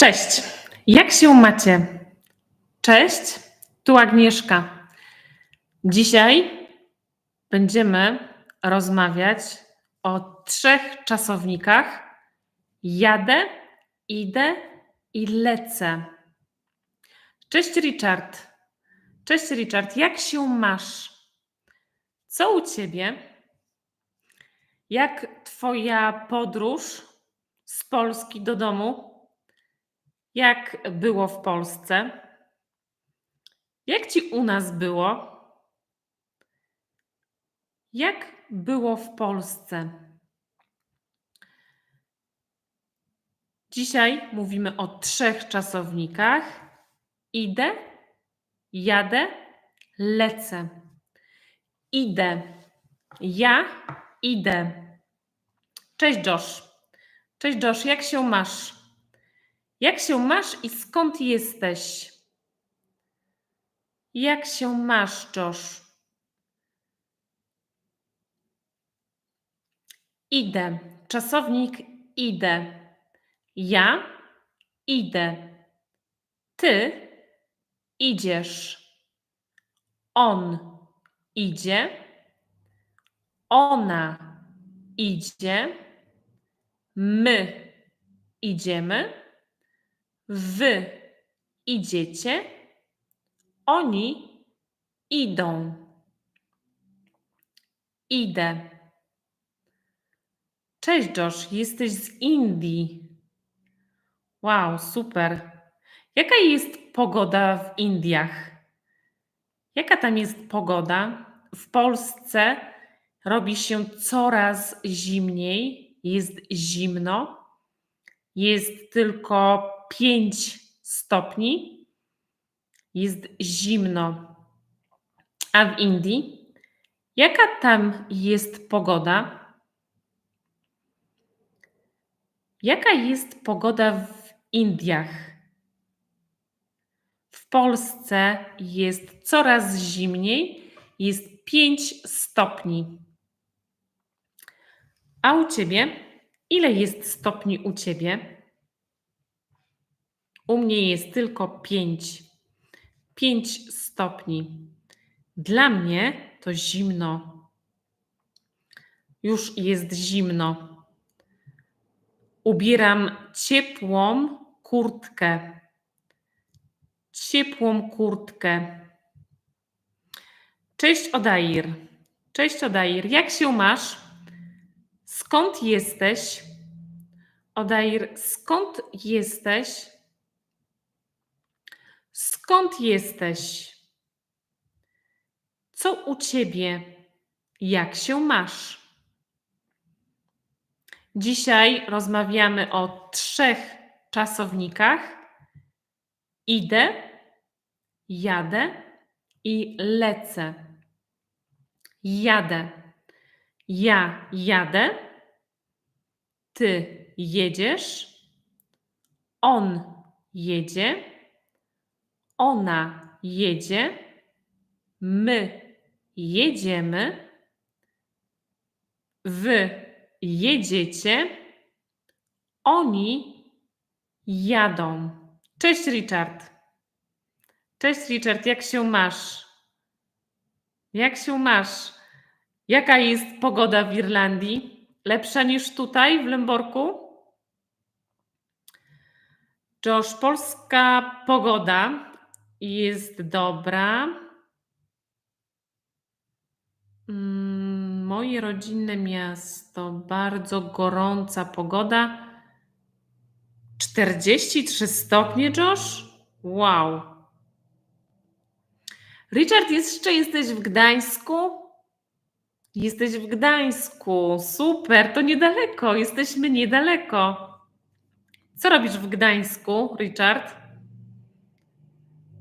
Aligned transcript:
Cześć, 0.00 0.42
jak 0.86 1.10
się 1.10 1.34
macie? 1.34 1.86
Cześć, 2.80 3.40
tu 3.82 3.96
Agnieszka. 3.96 4.88
Dzisiaj 5.84 6.50
będziemy 7.50 8.28
rozmawiać 8.64 9.38
o 10.02 10.42
trzech 10.46 11.04
czasownikach: 11.04 12.16
jadę, 12.82 13.46
idę 14.08 14.54
i 15.14 15.26
lecę. 15.26 16.04
Cześć 17.48 17.76
Richard. 17.76 18.46
Cześć 19.24 19.50
Richard, 19.50 19.96
jak 19.96 20.18
się 20.18 20.48
masz? 20.48 21.12
Co 22.26 22.56
u 22.56 22.60
ciebie? 22.60 23.34
Jak 24.90 25.26
twoja 25.44 26.26
podróż 26.28 27.02
z 27.64 27.84
Polski 27.84 28.40
do 28.40 28.56
domu? 28.56 29.17
Jak 30.34 30.76
było 30.90 31.28
w 31.28 31.42
Polsce? 31.42 32.10
Jak 33.86 34.06
ci 34.06 34.20
u 34.30 34.44
nas 34.44 34.72
było? 34.72 35.38
Jak 37.92 38.46
było 38.50 38.96
w 38.96 39.14
Polsce? 39.14 39.90
Dzisiaj 43.70 44.28
mówimy 44.32 44.76
o 44.76 44.98
trzech 44.98 45.48
czasownikach: 45.48 46.60
idę, 47.32 47.72
jadę, 48.72 49.28
lecę. 49.98 50.68
Idę. 51.92 52.42
Ja 53.20 53.64
idę. 54.22 54.88
Cześć 55.96 56.26
Josh. 56.26 56.62
Cześć 57.38 57.62
Josh, 57.62 57.84
jak 57.84 58.02
się 58.02 58.22
masz? 58.22 58.77
Jak 59.80 59.98
się 59.98 60.18
masz 60.18 60.64
i 60.64 60.68
skąd 60.68 61.20
jesteś? 61.20 62.12
Jak 64.14 64.46
się 64.46 64.78
masz, 64.78 65.36
Josh? 65.36 65.80
Idę. 70.30 70.78
Czasownik 71.08 71.78
idę. 72.16 72.80
Ja 73.56 74.02
idę. 74.86 75.54
Ty 76.56 77.08
idziesz. 77.98 78.78
On 80.14 80.58
idzie. 81.34 82.04
Ona 83.48 84.18
idzie. 84.96 85.76
My 86.96 87.72
idziemy. 88.42 89.17
Wy 90.28 91.00
idziecie. 91.66 92.44
Oni 93.66 94.28
idą. 95.10 95.74
Idę. 98.10 98.70
Cześć 100.80 101.08
Josh, 101.16 101.52
jesteś 101.52 101.92
z 101.92 102.20
Indii. 102.20 103.08
Wow, 104.42 104.78
super. 104.78 105.50
Jaka 106.16 106.34
jest 106.34 106.78
pogoda 106.92 107.56
w 107.56 107.78
Indiach? 107.78 108.50
Jaka 109.74 109.96
tam 109.96 110.18
jest 110.18 110.48
pogoda? 110.48 111.26
W 111.54 111.70
Polsce 111.70 112.56
robi 113.24 113.56
się 113.56 113.84
coraz 113.90 114.80
zimniej, 114.84 115.98
jest 116.02 116.38
zimno, 116.52 117.44
jest 118.34 118.92
tylko 118.92 119.70
5 119.88 120.58
stopni, 120.82 121.86
jest 122.94 123.26
zimno. 123.40 124.36
A 125.52 125.64
w 125.64 125.78
Indii? 125.78 126.38
Jaka 127.16 127.42
tam 127.60 128.04
jest 128.10 128.68
pogoda? 128.68 129.38
Jaka 132.62 132.90
jest 132.90 133.44
pogoda 133.44 133.92
w 133.92 134.34
Indiach? 134.52 135.10
W 137.30 137.48
Polsce 137.48 138.44
jest 138.58 139.22
coraz 139.22 139.76
zimniej, 139.76 140.72
jest 140.98 141.44
5 141.44 142.08
stopni. 142.10 142.98
A 145.22 145.34
u 145.34 145.48
ciebie? 145.48 145.96
Ile 146.50 146.72
jest 146.72 147.10
stopni 147.10 147.58
u 147.58 147.72
ciebie? 147.72 148.37
U 150.48 150.58
mnie 150.58 150.90
jest 150.90 151.14
tylko 151.14 151.48
5. 151.48 152.22
5 153.14 153.74
stopni. 153.74 154.68
Dla 155.36 155.68
mnie 155.70 156.30
to 156.40 156.54
zimno. 156.54 157.38
Już 159.22 159.56
jest 159.56 159.92
zimno. 159.92 160.76
Ubieram 162.44 163.10
ciepłą 163.34 164.38
kurtkę. 164.62 165.60
Ciepłą 167.12 167.90
kurtkę. 167.90 168.80
Cześć 170.76 171.08
Odair. 171.08 171.74
Cześć 172.32 172.62
Odair. 172.62 173.06
Jak 173.06 173.30
się 173.30 173.52
masz? 173.52 173.96
Skąd 175.04 175.62
jesteś? 175.62 176.44
Odair, 177.54 178.08
skąd 178.16 178.80
jesteś? 179.04 179.97
Skąd 182.12 182.80
jesteś? 182.80 183.72
Co 185.72 186.04
u 186.04 186.16
ciebie? 186.16 186.96
Jak 187.60 187.94
się 187.94 188.20
masz? 188.20 188.88
Dzisiaj 191.16 191.86
rozmawiamy 191.86 192.72
o 192.72 193.08
trzech 193.12 193.58
czasownikach: 194.10 195.00
idę, 196.46 197.10
jadę 198.08 198.82
i 199.44 199.76
lecę. 199.78 200.54
Jadę. 202.02 202.70
Ja 203.68 204.28
jadę. 204.32 204.98
Ty 206.52 207.04
jedziesz. 207.16 208.14
On 209.40 209.94
jedzie. 210.34 211.07
Ona 212.38 213.08
jedzie. 213.22 213.98
My 215.00 215.60
jedziemy. 216.16 217.28
Wy 219.24 219.88
jedziecie, 220.22 221.36
oni 222.64 223.44
jadą. 224.26 225.10
Cześć 225.58 225.86
Richard. 225.86 226.50
Cześć 227.78 228.08
Richard, 228.08 228.46
jak 228.46 228.62
się 228.62 228.84
masz? 228.84 229.46
Jak 230.92 231.16
się 231.16 231.38
masz? 231.38 231.92
Jaka 232.68 232.98
jest 232.98 233.26
pogoda 233.40 233.84
w 233.84 233.94
Irlandii? 233.94 234.88
Lepsza 235.04 235.42
niż 235.42 235.74
tutaj 235.74 236.24
w 236.24 236.26
Lęborku? 236.26 237.08
Josh, 239.86 240.14
polska 240.14 241.10
pogoda 241.26 242.07
jest 242.60 243.22
dobra. 243.22 244.08
Mm, 247.08 248.04
moje 248.04 248.40
rodzinne 248.40 248.96
miasto, 248.96 249.92
bardzo 249.92 250.60
gorąca 250.60 251.44
pogoda. 251.44 252.28
43 253.78 254.86
stopnie, 254.86 255.52
Josh? 255.56 256.04
Wow. 256.42 257.00
Richard, 259.32 259.70
jeszcze 259.70 260.12
jesteś 260.12 260.46
w 260.46 260.60
Gdańsku? 260.60 261.34
Jesteś 262.74 263.10
w 263.10 263.26
Gdańsku. 263.26 264.38
Super, 264.40 265.12
to 265.12 265.20
niedaleko. 265.20 265.94
Jesteśmy 265.94 266.50
niedaleko. 266.50 267.48
Co 268.56 268.68
robisz 268.68 268.98
w 268.98 269.08
Gdańsku, 269.08 269.96
Richard? 270.00 270.54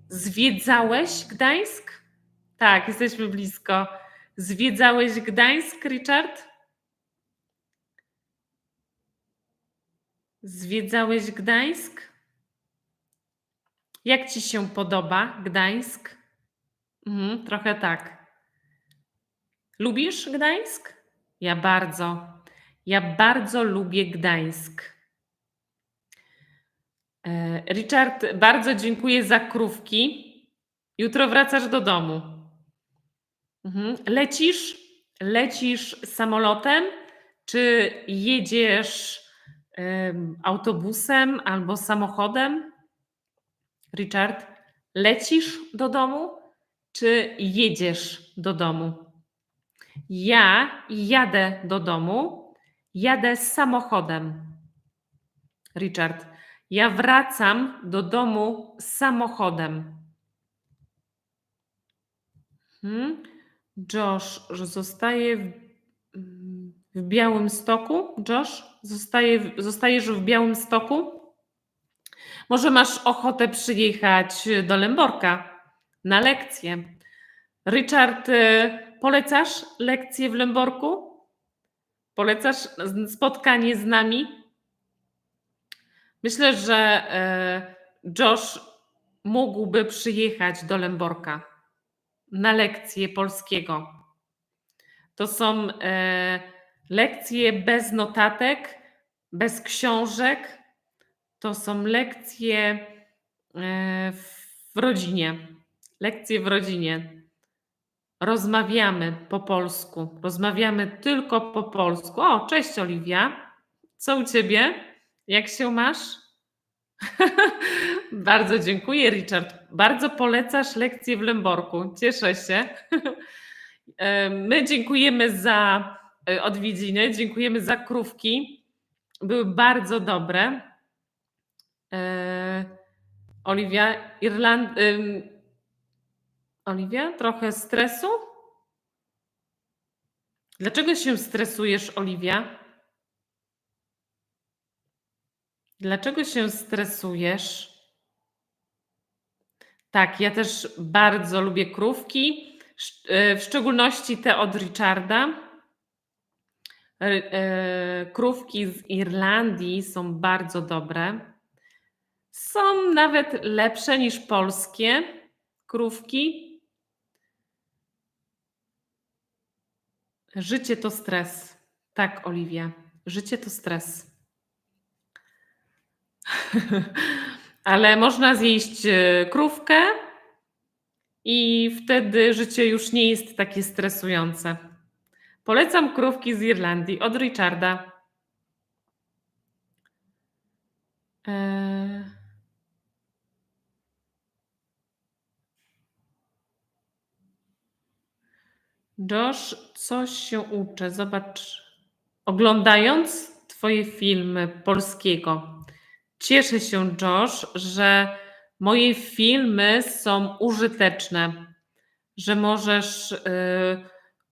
Zwiedzałeś 0.10 1.26
Gdańsk? 1.26 1.92
Tak, 2.58 2.88
jesteśmy 2.88 3.28
blisko. 3.28 3.88
Zwiedzałeś 4.38 5.22
Gdańsk, 5.22 5.86
Richard? 5.86 6.44
Zwiedzałeś 10.44 11.32
Gdańsk? 11.32 12.02
Jak 14.06 14.30
ci 14.30 14.42
się 14.42 14.70
podoba 14.70 15.42
Gdańsk? 15.46 16.18
Mhm, 17.08 17.46
trochę 17.46 17.76
tak. 17.76 18.26
Lubisz 19.80 20.30
Gdańsk? 20.30 20.94
Ja 21.42 21.56
bardzo. 21.56 22.34
Ja 22.86 23.02
bardzo 23.02 23.64
lubię 23.64 24.06
Gdańsk. 24.06 24.97
E, 27.28 27.64
Richard, 27.74 28.26
bardzo 28.36 28.76
dziękuję 28.76 29.24
za 29.24 29.40
krówki. 29.40 30.28
Jutro 30.98 31.28
wracasz 31.28 31.68
do 31.68 31.82
domu. 31.82 32.22
Mhm. 33.66 33.96
Lecisz? 34.08 34.78
Lecisz 35.22 36.02
samolotem, 36.06 36.84
czy 37.46 37.92
jedziesz 38.08 39.22
em, 39.72 40.38
autobusem 40.44 41.42
albo 41.46 41.78
samochodem? 41.78 42.74
Richard, 43.98 44.48
lecisz 44.96 45.60
do 45.74 45.90
domu, 45.90 46.30
czy 46.92 47.36
jedziesz 47.40 48.34
do 48.38 48.54
domu? 48.54 48.94
Ja 50.10 50.72
jadę 50.90 51.62
do 51.64 51.80
domu, 51.80 52.54
jadę 52.94 53.36
samochodem. 53.36 54.48
Richard, 55.76 56.37
ja 56.70 56.90
wracam 56.90 57.82
do 57.84 58.04
domu 58.04 58.76
samochodem. 58.80 59.98
Hmm. 62.82 63.24
Josh 63.94 64.48
zostaje 64.50 65.38
w, 65.38 65.52
w 66.96 67.02
Białym 67.02 67.50
Stoku. 67.50 68.24
Josh, 68.30 68.64
zostaje, 68.82 69.52
zostajesz 69.58 70.12
w 70.12 70.24
Białym 70.24 70.56
Stoku? 70.56 71.18
Może 72.50 72.72
masz 72.72 72.98
ochotę 73.06 73.48
przyjechać 73.48 74.50
do 74.68 74.78
Lęborka 74.78 75.62
na 76.04 76.20
lekcję. 76.20 76.84
Richard, 77.70 78.30
y, 78.30 78.80
polecasz 79.02 79.66
lekcję 79.80 80.30
w 80.30 80.34
Lęborku? 80.34 81.18
Polecasz 82.16 82.68
spotkanie 83.08 83.76
z 83.76 83.86
nami? 83.86 84.47
Myślę, 86.28 86.58
że 86.58 86.76
e, 86.76 87.76
Josh 88.20 88.60
mógłby 89.24 89.86
przyjechać 89.86 90.66
do 90.66 90.78
Lęborka 90.78 91.42
na 92.32 92.54
lekcję 92.54 93.10
polskiego. 93.10 93.88
To 95.16 95.28
są 95.28 95.68
e, 95.82 96.40
lekcje 96.90 97.54
bez 97.54 97.92
notatek, 97.92 98.78
bez 99.32 99.62
książek. 99.62 100.62
To 101.40 101.54
są 101.54 101.84
lekcje 101.84 102.60
e, 102.60 104.12
w 104.76 104.80
rodzinie. 104.80 105.48
Lekcje 106.00 106.42
w 106.42 106.48
rodzinie. 106.48 107.24
Rozmawiamy 108.22 109.26
po 109.30 109.40
polsku. 109.40 110.20
Rozmawiamy 110.24 110.98
tylko 111.02 111.42
po 111.42 111.64
polsku. 111.64 112.22
O, 112.22 112.48
cześć 112.50 112.80
Oliwia. 112.80 113.52
Co 113.98 114.18
u 114.18 114.24
ciebie? 114.24 114.87
Jak 115.28 115.48
się 115.48 115.72
masz? 115.72 115.98
Bardzo 118.12 118.60
dziękuję, 118.60 119.10
Richard. 119.10 119.56
Bardzo 119.72 120.10
polecasz 120.10 120.76
lekcję 120.76 121.18
w 121.18 121.22
Lęborku. 121.22 121.96
Cieszę 122.00 122.36
się. 122.36 122.70
E, 123.98 124.30
My 124.30 124.64
dziękujemy 124.64 125.38
za 125.38 125.84
e, 126.30 126.44
odwiedziny, 126.44 127.12
dziękujemy 127.12 127.62
za 127.62 127.78
krówki. 127.78 128.66
Były 129.22 129.46
bardzo 129.46 130.00
dobre. 130.00 130.62
E, 131.94 132.66
Oliwia, 133.44 134.12
Irland. 134.22 134.70
Oliwia, 136.66 137.12
trochę 137.12 137.52
stresu? 137.52 138.08
Dlaczego 140.60 140.96
się 140.96 141.18
stresujesz, 141.18 141.98
Oliwia? 141.98 142.57
Dlaczego 145.80 146.24
się 146.24 146.50
stresujesz? 146.50 147.78
Tak, 149.92 150.20
ja 150.20 150.32
też 150.32 150.68
bardzo 150.78 151.42
lubię 151.42 151.66
krówki, 151.66 152.60
e, 153.08 153.36
w 153.36 153.44
szczególności 153.44 154.18
te 154.18 154.38
od 154.38 154.56
Richarda. 154.56 155.48
R- 157.00 157.24
e, 157.32 158.12
Krówki 158.14 158.66
z 158.68 158.90
Irlandii 158.90 159.84
są 159.84 160.14
bardzo 160.14 160.62
dobre. 160.62 161.34
Są 162.32 162.92
nawet 162.92 163.44
lepsze 163.44 164.00
niż 164.00 164.20
polskie 164.20 165.04
krówki. 165.66 166.48
Życie 170.36 170.78
to 170.78 170.92
stres. 170.92 171.58
Tak, 171.94 172.28
Oliwia. 172.28 172.72
Życie 173.06 173.38
to 173.38 173.50
stres. 173.50 174.17
Ale 177.64 177.98
można 177.98 178.36
zjeść 178.36 178.86
e, 178.86 179.26
krówkę 179.26 179.82
i 181.26 181.72
wtedy 181.84 182.34
życie 182.34 182.66
już 182.66 182.92
nie 182.92 183.10
jest 183.10 183.38
takie 183.38 183.64
stresujące. 183.64 184.58
Polecam 185.44 185.96
krówki 185.96 186.36
z 186.36 186.42
Irlandii 186.42 187.00
od 187.00 187.16
Richarda. 187.16 187.92
Eee, 191.28 192.04
Josh, 199.12 199.56
coś 199.76 200.10
się 200.10 200.40
uczę. 200.40 200.92
Zobacz, 200.92 201.64
oglądając 202.26 203.38
Twoje 203.48 203.86
filmy 203.86 204.48
polskiego. 204.48 205.57
Cieszę 206.20 206.60
się, 206.60 206.96
Josh, 207.02 207.48
że 207.56 208.18
moje 208.60 208.96
filmy 208.96 209.84
są 209.84 210.38
użyteczne, 210.38 211.54
że 212.18 212.36
możesz 212.36 213.12
y, 213.12 213.18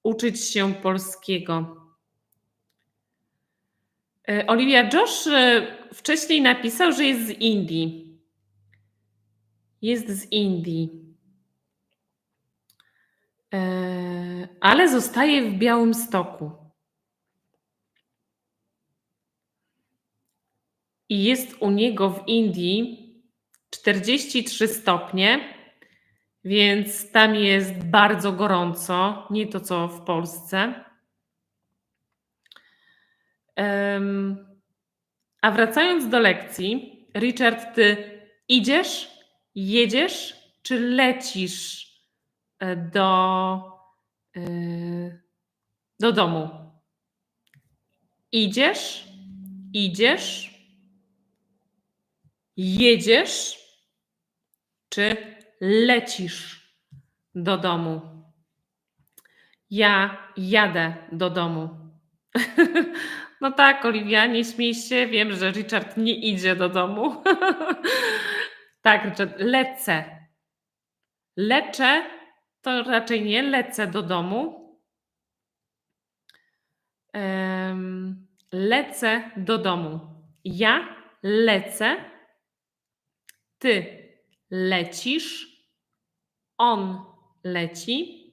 uczyć 0.03 0.51
się 0.51 0.73
polskiego. 0.73 1.81
Y, 4.29 4.47
Oliwia, 4.47 4.89
Josh 4.93 5.27
y, 5.27 5.67
wcześniej 5.93 6.41
napisał, 6.41 6.91
że 6.91 7.03
jest 7.03 7.27
z 7.27 7.29
Indii. 7.29 8.19
Jest 9.81 10.09
z 10.09 10.31
Indii. 10.31 11.05
E, 13.53 14.47
ale 14.61 14.89
zostaje 14.89 15.51
w 15.51 15.53
Białym 15.53 15.93
Stoku. 15.93 16.64
I 21.09 21.23
jest 21.23 21.55
u 21.59 21.71
niego 21.71 22.09
w 22.09 22.27
Indii 22.27 23.05
43 23.69 24.67
stopnie, 24.67 25.53
więc 26.43 27.11
tam 27.11 27.35
jest 27.35 27.83
bardzo 27.83 28.31
gorąco, 28.31 29.27
nie 29.31 29.47
to 29.47 29.59
co 29.59 29.87
w 29.87 30.01
Polsce. 30.01 30.85
A 35.41 35.51
wracając 35.51 36.09
do 36.09 36.19
lekcji, 36.19 37.05
Richard, 37.15 37.75
ty 37.75 37.97
idziesz, 38.47 39.11
jedziesz, 39.55 40.35
czy 40.61 40.79
lecisz 40.79 41.87
e, 42.59 42.75
do, 42.75 43.61
e, 44.37 44.41
do 45.99 46.11
domu? 46.11 46.49
Idziesz, 48.31 49.07
idziesz, 49.73 50.54
jedziesz, 52.57 53.59
czy 54.89 55.35
lecisz 55.61 56.69
do 57.35 57.57
domu? 57.57 58.01
Ja 59.69 60.27
jadę 60.37 60.95
do 61.11 61.29
domu. 61.29 61.69
No 63.41 63.51
tak, 63.51 63.85
Oliwia, 63.85 64.25
nie 64.25 64.45
śmiej 64.45 64.75
się. 64.75 65.07
Wiem, 65.07 65.31
że 65.35 65.51
Richard 65.51 65.97
nie 65.97 66.15
idzie 66.15 66.55
do 66.55 66.69
domu. 66.69 67.23
tak, 68.81 69.05
Richard, 69.05 69.39
lecę. 69.39 70.27
Leczę 71.37 72.05
to 72.61 72.83
raczej 72.83 73.23
nie 73.23 73.43
lecę 73.43 73.87
do 73.87 74.01
domu. 74.01 74.65
Lecę 78.51 79.31
do 79.37 79.57
domu. 79.57 79.99
Ja 80.43 80.95
lecę. 81.23 82.14
Ty 83.59 84.05
lecisz. 84.49 85.47
On 86.57 87.05
leci. 87.43 88.31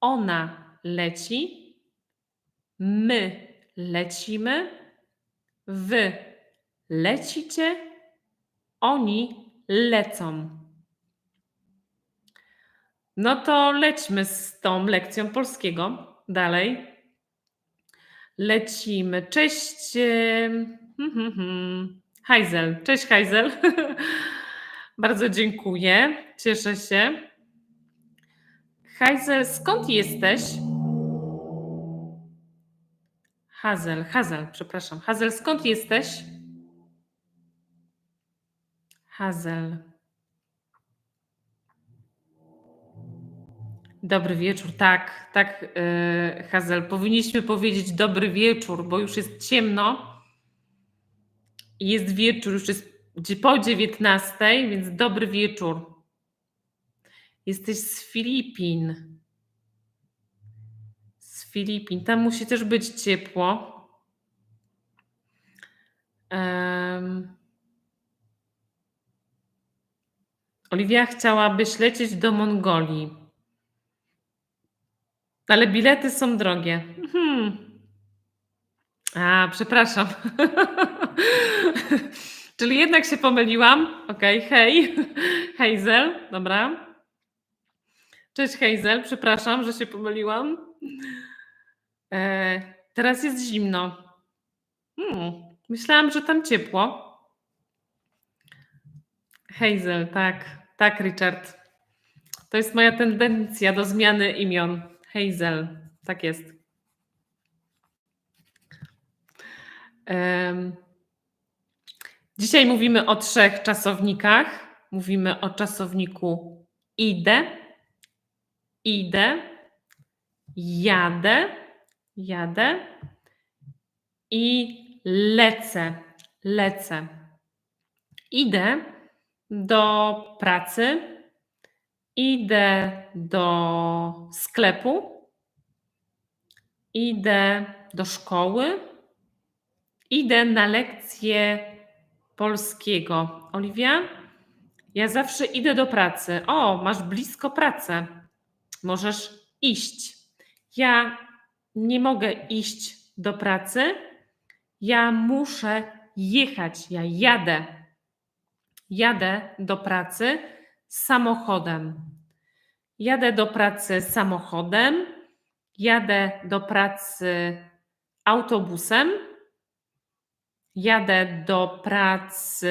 Ona 0.00 0.78
leci. 0.84 1.74
My 2.78 3.54
lecimy. 3.76 4.70
Wy 5.66 6.12
lecicie. 6.90 7.76
Oni 8.80 9.50
lecą. 9.68 10.50
No 13.16 13.36
to 13.36 13.72
lećmy 13.72 14.24
z 14.24 14.60
tą 14.60 14.86
lekcją 14.86 15.30
polskiego 15.30 16.14
dalej. 16.28 16.86
Lecimy. 18.38 19.26
Cześć. 19.26 19.92
hmm, 20.98 21.10
hmm, 21.12 21.32
hmm. 21.32 22.03
Hajzel. 22.24 22.82
Cześć 22.84 23.06
Hajzel. 23.06 23.52
Bardzo 24.98 25.28
dziękuję. 25.28 26.16
Cieszę 26.38 26.76
się. 26.76 27.30
Hajzel, 28.98 29.46
skąd 29.46 29.88
jesteś? 29.88 30.42
Hazel, 33.48 34.04
Hazel, 34.04 34.46
przepraszam. 34.52 35.00
Hazel, 35.00 35.32
skąd 35.32 35.64
jesteś? 35.66 36.06
Hazel. 39.06 39.78
Dobry 44.02 44.36
wieczór, 44.36 44.72
tak, 44.72 45.30
tak, 45.32 45.62
yy, 46.36 46.44
Hazel. 46.44 46.82
Powinniśmy 46.88 47.42
powiedzieć 47.42 47.92
dobry 47.92 48.30
wieczór, 48.30 48.88
bo 48.88 48.98
już 48.98 49.16
jest 49.16 49.48
ciemno. 49.48 50.13
Jest 51.80 52.14
wieczór, 52.14 52.52
już 52.52 52.68
jest 52.68 52.94
po 53.42 53.58
19, 53.58 54.68
więc 54.70 54.96
dobry 54.96 55.26
wieczór. 55.26 55.94
Jesteś 57.46 57.78
z 57.78 58.12
Filipin. 58.12 59.18
Z 61.18 61.50
Filipin. 61.50 62.04
Tam 62.04 62.20
musi 62.20 62.46
też 62.46 62.64
być 62.64 63.02
ciepło. 63.02 63.74
Em, 66.30 67.36
Oliwia 70.70 71.06
chciałabyś 71.06 71.78
lecieć 71.78 72.14
do 72.14 72.32
Mongolii. 72.32 73.16
Ale 75.48 75.66
bilety 75.66 76.10
są 76.10 76.36
drogie. 76.36 76.84
Mhm. 76.98 77.58
A, 79.14 79.48
przepraszam. 79.52 80.06
Czyli 82.56 82.78
jednak 82.78 83.04
się 83.04 83.16
pomyliłam. 83.16 84.04
Okej, 84.08 84.40
hej. 84.40 84.96
Hazel, 85.58 86.28
dobra. 86.30 86.86
Cześć 88.32 88.54
Hazel, 88.56 89.02
przepraszam, 89.02 89.64
że 89.64 89.72
się 89.72 89.86
pomyliłam. 89.86 90.74
E, 92.12 92.60
teraz 92.94 93.24
jest 93.24 93.44
zimno. 93.44 94.04
Hmm, 94.96 95.32
myślałam, 95.68 96.10
że 96.10 96.22
tam 96.22 96.44
ciepło. 96.44 97.04
Hazel, 99.52 100.08
tak, 100.08 100.44
tak, 100.76 101.00
Richard. 101.00 101.58
To 102.50 102.56
jest 102.56 102.74
moja 102.74 102.92
tendencja 102.92 103.72
do 103.72 103.84
zmiany 103.84 104.32
imion. 104.32 104.82
Hazel, 105.12 105.68
tak 106.06 106.22
jest. 106.22 106.44
Dzisiaj 112.38 112.66
mówimy 112.66 113.06
o 113.06 113.16
trzech 113.16 113.62
czasownikach. 113.62 114.64
Mówimy 114.90 115.40
o 115.40 115.50
czasowniku 115.50 116.64
idę, 116.98 117.44
idę, 118.84 119.42
jadę, 120.56 121.48
jadę 122.16 122.86
i 124.30 124.78
lecę, 125.04 125.94
lecę. 126.44 127.08
Idę 128.30 128.84
do 129.50 130.36
pracy, 130.40 131.02
idę 132.16 133.02
do 133.14 134.30
sklepu, 134.32 135.22
idę 136.94 137.66
do 137.94 138.04
szkoły, 138.04 138.80
idę 140.10 140.44
na 140.44 140.66
lekcję 140.66 141.73
polskiego. 142.36 143.48
Oliwia, 143.52 144.02
ja 144.94 145.08
zawsze 145.08 145.44
idę 145.44 145.74
do 145.74 145.86
pracy. 145.86 146.46
O, 146.46 146.76
masz 146.82 147.02
blisko 147.02 147.50
pracę. 147.50 148.06
Możesz 148.82 149.30
iść. 149.62 150.16
Ja 150.76 151.18
nie 151.74 152.00
mogę 152.00 152.32
iść 152.32 152.96
do 153.16 153.32
pracy. 153.32 153.94
Ja 154.80 155.12
muszę 155.12 155.82
jechać. 156.16 156.90
Ja 156.90 157.02
jadę. 157.04 157.64
Jadę 158.90 159.54
do 159.58 159.76
pracy 159.76 160.38
samochodem. 160.88 161.94
Jadę 162.98 163.32
do 163.32 163.46
pracy 163.46 164.00
samochodem. 164.00 165.06
Jadę 165.78 166.32
do 166.44 166.60
pracy 166.60 167.58
autobusem. 168.24 169.33
Jadę 170.76 171.44
do 171.46 171.80
pracy 171.84 172.70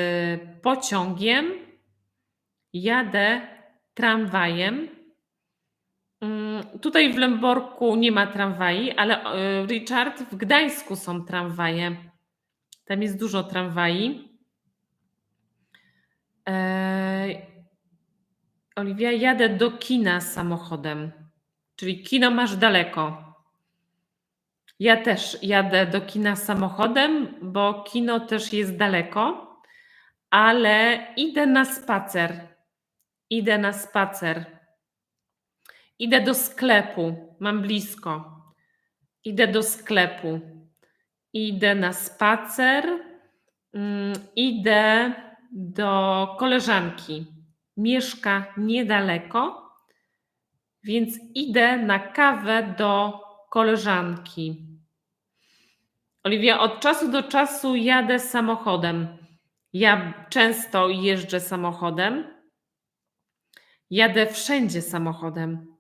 pociągiem. 0.62 1.46
Jadę 2.74 3.48
tramwajem. 3.94 4.88
Mm, 6.22 6.80
Tutaj 6.80 7.14
w 7.14 7.18
Lęborku 7.18 7.96
nie 7.96 8.12
ma 8.12 8.28
tramwaji, 8.28 8.92
ale 8.92 9.24
e, 9.24 9.66
Richard, 9.66 10.24
w 10.24 10.36
Gdańsku 10.36 10.96
są 10.96 11.26
tramwaje. 11.26 11.96
Tam 12.86 13.02
jest 13.02 13.20
dużo 13.20 13.44
tramwaj. 13.44 14.30
Oliwia, 18.76 19.12
jadę 19.12 19.50
do 19.50 19.72
kina 19.72 20.22
samochodem. 20.22 21.12
Czyli 21.76 22.04
kino 22.04 22.32
masz 22.32 22.56
daleko. 22.56 23.33
Ja 24.80 24.98
też 25.04 25.38
jadę 25.42 25.86
do 25.86 26.02
kina 26.02 26.36
samochodem, 26.36 27.36
bo 27.42 27.84
kino 27.84 28.20
też 28.20 28.54
jest 28.54 28.78
daleko, 28.78 29.54
ale 30.30 31.08
idę 31.18 31.46
na 31.46 31.66
spacer. 31.66 32.48
Idę 33.30 33.58
na 33.58 33.74
spacer. 33.74 34.46
Idę 36.00 36.22
do 36.22 36.34
sklepu, 36.34 37.36
mam 37.40 37.62
blisko. 37.62 38.42
Idę 39.24 39.48
do 39.48 39.64
sklepu. 39.64 40.40
Idę 41.34 41.76
na 41.76 41.94
spacer. 41.94 42.86
Mm, 43.74 44.14
Idę 44.36 45.14
do 45.52 46.28
koleżanki. 46.40 47.26
Mieszka 47.78 48.54
niedaleko, 48.58 49.70
więc 50.84 51.20
idę 51.36 51.78
na 51.78 52.00
kawę 52.00 52.76
do 52.78 53.23
koleżanki. 53.54 54.66
Oliwia, 56.24 56.60
od 56.60 56.80
czasu 56.80 57.12
do 57.12 57.24
czasu 57.24 57.76
jadę 57.76 58.20
samochodem. 58.20 59.18
Ja 59.74 60.14
często 60.30 60.90
jeżdżę 60.90 61.40
samochodem. 61.40 62.28
Jadę 63.90 64.28
wszędzie 64.28 64.82
samochodem. 64.82 65.76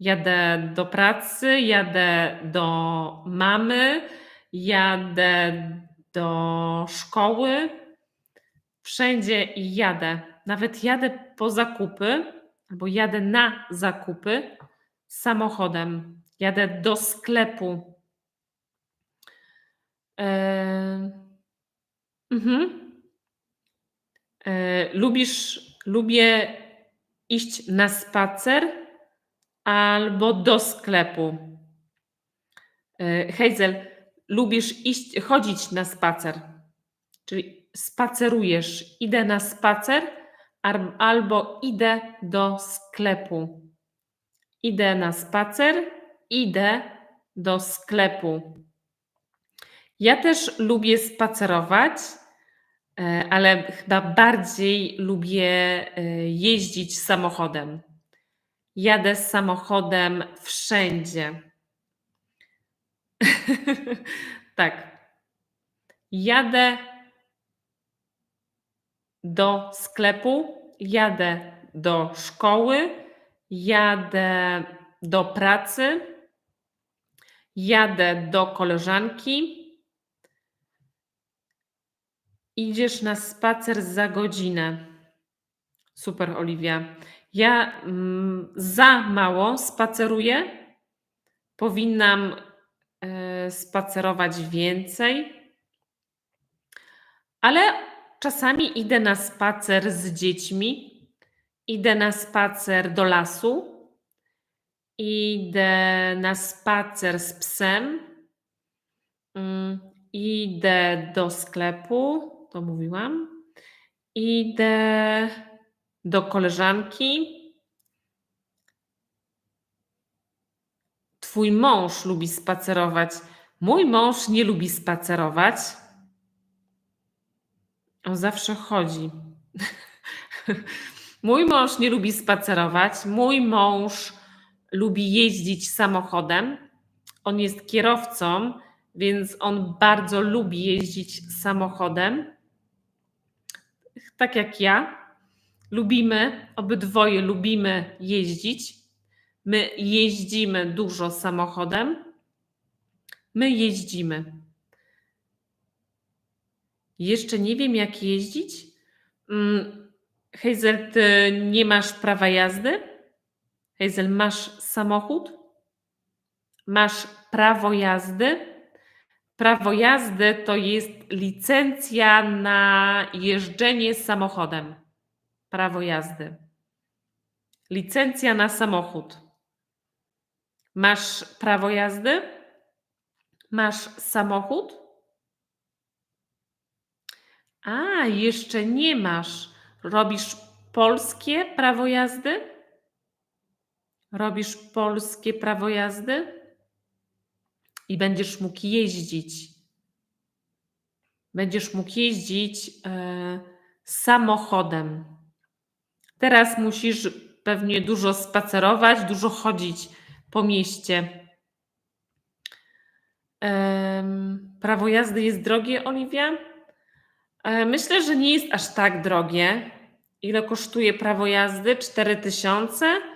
Jadę 0.00 0.70
do 0.74 0.86
pracy, 0.86 1.60
jadę 1.60 2.38
do 2.44 3.22
mamy, 3.26 4.08
jadę 4.52 5.70
do 6.12 6.86
szkoły. 6.88 7.70
Wszędzie 8.82 9.48
jadę. 9.56 10.20
Nawet 10.46 10.84
jadę 10.84 11.18
po 11.36 11.50
zakupy, 11.50 12.32
albo 12.70 12.86
jadę 12.86 13.20
na 13.20 13.66
zakupy 13.70 14.56
samochodem. 15.06 16.23
Jadę 16.40 16.68
do 16.82 16.96
sklepu. 16.96 17.94
Eee, 20.18 21.10
mhm. 22.30 22.84
Eee, 24.46 24.90
lubisz, 24.94 25.60
lubię 25.86 26.56
iść 27.28 27.68
na 27.68 27.88
spacer 27.88 28.72
albo 29.64 30.32
do 30.32 30.58
sklepu. 30.58 31.38
Eee, 32.98 33.32
Hazel, 33.32 33.86
lubisz 34.28 34.86
iść, 34.86 35.20
chodzić 35.20 35.70
na 35.70 35.84
spacer, 35.84 36.40
czyli 37.26 37.68
spacerujesz. 37.76 38.96
Idę 39.00 39.24
na 39.24 39.40
spacer 39.40 40.02
albo 40.98 41.60
idę 41.62 42.00
do 42.22 42.58
sklepu. 42.58 43.60
Idę 44.62 44.94
na 44.94 45.12
spacer, 45.12 45.93
idę 46.30 46.82
do 47.36 47.60
sklepu. 47.60 48.64
Ja 50.00 50.22
też 50.22 50.58
lubię 50.58 50.98
spacerować, 50.98 51.98
e, 53.00 53.24
ale 53.30 53.72
chyba 53.72 54.00
bardziej 54.00 54.96
lubię 54.98 55.50
e, 55.96 56.02
jeździć 56.28 56.98
samochodem. 56.98 57.80
Jadę 58.76 59.16
samochodem 59.16 60.24
wszędzie. 60.40 61.42
tak. 64.56 64.94
Jadę 66.12 66.78
do 69.24 69.70
sklepu, 69.72 70.62
jadę 70.80 71.52
do 71.74 72.12
szkoły, 72.14 73.04
jadę 73.50 74.64
do 75.02 75.24
pracy, 75.24 76.13
jadę 77.56 78.28
do 78.30 78.46
koleżanki, 78.46 79.64
Idziesz 82.56 83.02
na 83.02 83.14
spacer 83.14 83.82
za 83.82 84.08
godzinę. 84.08 84.86
Super, 85.94 86.30
Oliwia. 86.30 86.84
Ja 87.32 87.80
mm, 87.82 88.52
za 88.56 89.00
mało 89.00 89.58
spaceruję. 89.58 90.66
Powinnam 91.56 92.36
e, 93.00 93.50
spacerować 93.50 94.40
więcej. 94.40 95.32
Ale 97.40 97.60
czasami 98.20 98.78
idę 98.78 99.00
na 99.00 99.14
spacer 99.14 99.90
z 99.90 100.12
dziećmi. 100.12 100.90
Idę 101.66 101.94
na 101.94 102.12
spacer 102.12 102.92
do 102.92 103.04
lasu. 103.04 103.73
Idę 104.98 106.16
na 106.16 106.34
spacer 106.34 107.20
z 107.20 107.32
psem. 107.32 108.00
Mm, 109.34 109.80
Idę 110.12 111.12
do 111.14 111.30
sklepu, 111.30 112.30
to 112.50 112.62
mówiłam. 112.62 113.42
Idę 114.14 115.28
do 116.04 116.22
koleżanki. 116.22 117.40
Twój 121.20 121.52
mąż 121.52 122.04
lubi 122.04 122.28
spacerować. 122.28 123.10
Mój 123.60 123.86
mąż 123.86 124.28
nie 124.28 124.44
lubi 124.44 124.68
spacerować. 124.68 125.56
On 128.04 128.16
zawsze 128.16 128.54
chodzi. 128.54 129.10
Mój 131.22 131.44
mąż 131.44 131.78
nie 131.78 131.90
lubi 131.90 132.12
spacerować. 132.12 133.04
Mój 133.06 133.40
mąż 133.40 134.12
lubi 134.74 135.12
jeździć 135.12 135.70
samochodem. 135.70 136.56
On 137.24 137.40
jest 137.40 137.66
kierowcą, 137.66 138.54
więc 138.94 139.36
on 139.40 139.74
bardzo 139.80 140.20
lubi 140.20 140.64
jeździć 140.64 141.32
samochodem. 141.42 142.34
Tak 144.16 144.36
jak 144.36 144.60
ja. 144.60 145.04
Lubimy, 145.70 146.48
obydwoje 146.56 147.20
lubimy 147.20 147.96
jeździć. 148.00 148.74
My 149.44 149.70
jeździmy 149.76 150.66
dużo 150.66 151.10
samochodem. 151.10 152.04
My 153.34 153.50
jeździmy. 153.50 154.32
Jeszcze 156.98 157.38
nie 157.38 157.56
wiem, 157.56 157.74
jak 157.74 158.02
jeździć. 158.02 158.66
Mm, 159.30 159.92
Hazel, 160.36 160.92
ty 160.92 161.02
nie 161.50 161.64
masz 161.64 161.92
prawa 161.92 162.28
jazdy? 162.28 162.93
Hazel, 163.80 164.08
masz 164.08 164.60
samochód? 164.60 165.32
Masz 166.66 167.06
prawo 167.30 167.72
jazdy? 167.72 168.54
Prawo 169.36 169.72
jazdy 169.72 170.34
to 170.34 170.56
jest 170.56 170.90
licencja 171.10 172.22
na 172.22 173.06
jeżdżenie 173.14 173.94
samochodem. 173.94 174.74
Prawo 175.48 175.80
jazdy. 175.80 176.36
Licencja 177.70 178.34
na 178.34 178.48
samochód. 178.48 179.18
Masz 180.74 181.24
prawo 181.38 181.70
jazdy? 181.70 182.22
Masz 183.50 183.76
samochód? 183.98 184.72
A, 187.62 188.06
jeszcze 188.06 188.66
nie 188.66 188.96
masz. 188.96 189.50
Robisz 189.82 190.36
polskie 190.72 191.44
prawo 191.44 191.86
jazdy? 191.86 192.53
Robisz 194.14 194.56
polskie 194.56 195.34
prawo 195.34 195.68
jazdy? 195.68 196.42
I 197.88 197.98
będziesz 197.98 198.40
mógł 198.40 198.60
jeździć. 198.62 199.54
Będziesz 201.34 201.74
mógł 201.74 201.90
jeździć 201.96 202.70
e, 202.86 203.40
samochodem. 203.84 205.04
Teraz 206.18 206.58
musisz 206.58 207.08
pewnie 207.44 207.80
dużo 207.80 208.14
spacerować, 208.14 209.08
dużo 209.08 209.28
chodzić 209.28 209.88
po 210.30 210.42
mieście. 210.42 211.28
Em, 213.40 214.56
prawo 214.60 214.88
jazdy 214.88 215.22
jest 215.22 215.42
drogie, 215.42 215.84
Oliwia? 215.84 216.38
E, 217.44 217.64
Myślę, 217.64 218.02
że 218.02 218.16
nie 218.16 218.32
jest 218.32 218.46
aż 218.52 218.74
tak 218.74 219.02
drogie. 219.02 219.70
Ile 220.22 220.42
kosztuje 220.42 220.94
prawo 220.94 221.26
jazdy? 221.26 221.76
4000? 221.76 222.86
Mm, 222.86 223.13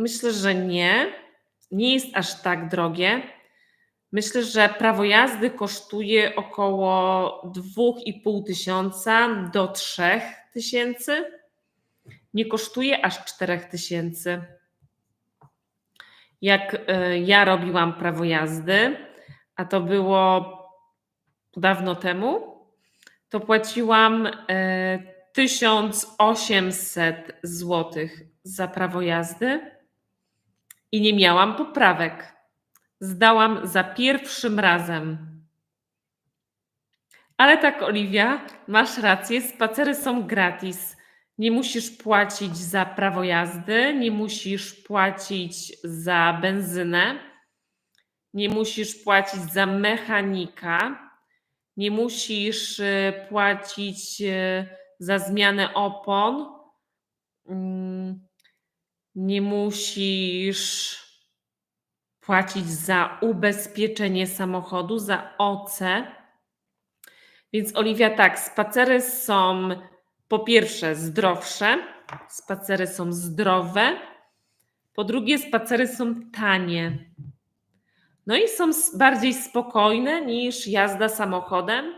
Myślę, 0.00 0.32
że 0.32 0.54
nie. 0.54 1.12
Nie 1.70 1.94
jest 1.94 2.06
aż 2.14 2.42
tak 2.42 2.68
drogie. 2.68 3.22
Myślę, 4.12 4.44
że 4.44 4.68
prawo 4.68 5.04
jazdy 5.04 5.50
kosztuje 5.50 6.36
około 6.36 7.42
2,5 7.76 8.44
tysiąca 8.46 9.28
do 9.52 9.68
3 9.68 10.02
tysięcy. 10.52 11.24
Nie 12.34 12.46
kosztuje 12.46 13.04
aż 13.04 13.24
4 13.24 13.60
tysięcy. 13.70 14.44
Jak 16.42 16.76
e, 16.86 17.18
ja 17.18 17.44
robiłam 17.44 17.94
prawo 17.94 18.24
jazdy, 18.24 18.96
a 19.56 19.64
to 19.64 19.80
było 19.80 20.56
dawno 21.56 21.94
temu, 21.94 22.60
to 23.28 23.40
płaciłam 23.40 24.26
e, 24.26 24.32
1800 25.32 27.36
zł 27.42 28.08
za 28.42 28.68
prawo 28.68 29.02
jazdy 29.02 29.79
i 30.92 31.00
nie 31.00 31.14
miałam 31.14 31.56
poprawek. 31.56 32.36
Zdałam 33.00 33.66
za 33.66 33.84
pierwszym 33.84 34.60
razem. 34.60 35.30
Ale 37.36 37.58
tak, 37.58 37.82
Oliwia, 37.82 38.46
masz 38.68 38.98
rację, 38.98 39.42
spacery 39.42 39.94
są 39.94 40.22
gratis. 40.22 40.96
Nie 41.38 41.50
musisz 41.50 41.90
płacić 41.90 42.56
za 42.56 42.84
prawo 42.84 43.24
jazdy, 43.24 43.94
nie 43.94 44.10
musisz 44.10 44.74
płacić 44.74 45.80
za 45.84 46.38
benzynę, 46.42 47.18
nie 48.34 48.48
musisz 48.48 48.94
płacić 48.94 49.40
za 49.40 49.66
mechanika, 49.66 51.10
nie 51.76 51.90
musisz 51.90 52.78
y, 52.78 53.12
płacić 53.28 54.20
y, 54.20 54.66
za 54.98 55.18
zmianę 55.18 55.74
opon, 55.74 56.59
nie 59.14 59.42
musisz 59.42 61.00
płacić 62.20 62.66
za 62.66 63.18
ubezpieczenie 63.20 64.26
samochodu, 64.26 64.98
za 64.98 65.34
OC. 65.38 65.80
Więc 67.52 67.76
Oliwia, 67.76 68.10
tak, 68.10 68.38
spacery 68.38 69.00
są 69.02 69.68
po 70.28 70.38
pierwsze 70.38 70.94
zdrowsze, 70.94 71.78
spacery 72.28 72.86
są 72.86 73.12
zdrowe, 73.12 73.96
po 74.94 75.04
drugie 75.04 75.38
spacery 75.38 75.88
są 75.88 76.30
tanie. 76.30 77.10
No 78.26 78.36
i 78.36 78.48
są 78.48 78.70
bardziej 78.98 79.34
spokojne 79.34 80.20
niż 80.26 80.66
jazda 80.66 81.08
samochodem. 81.08 81.94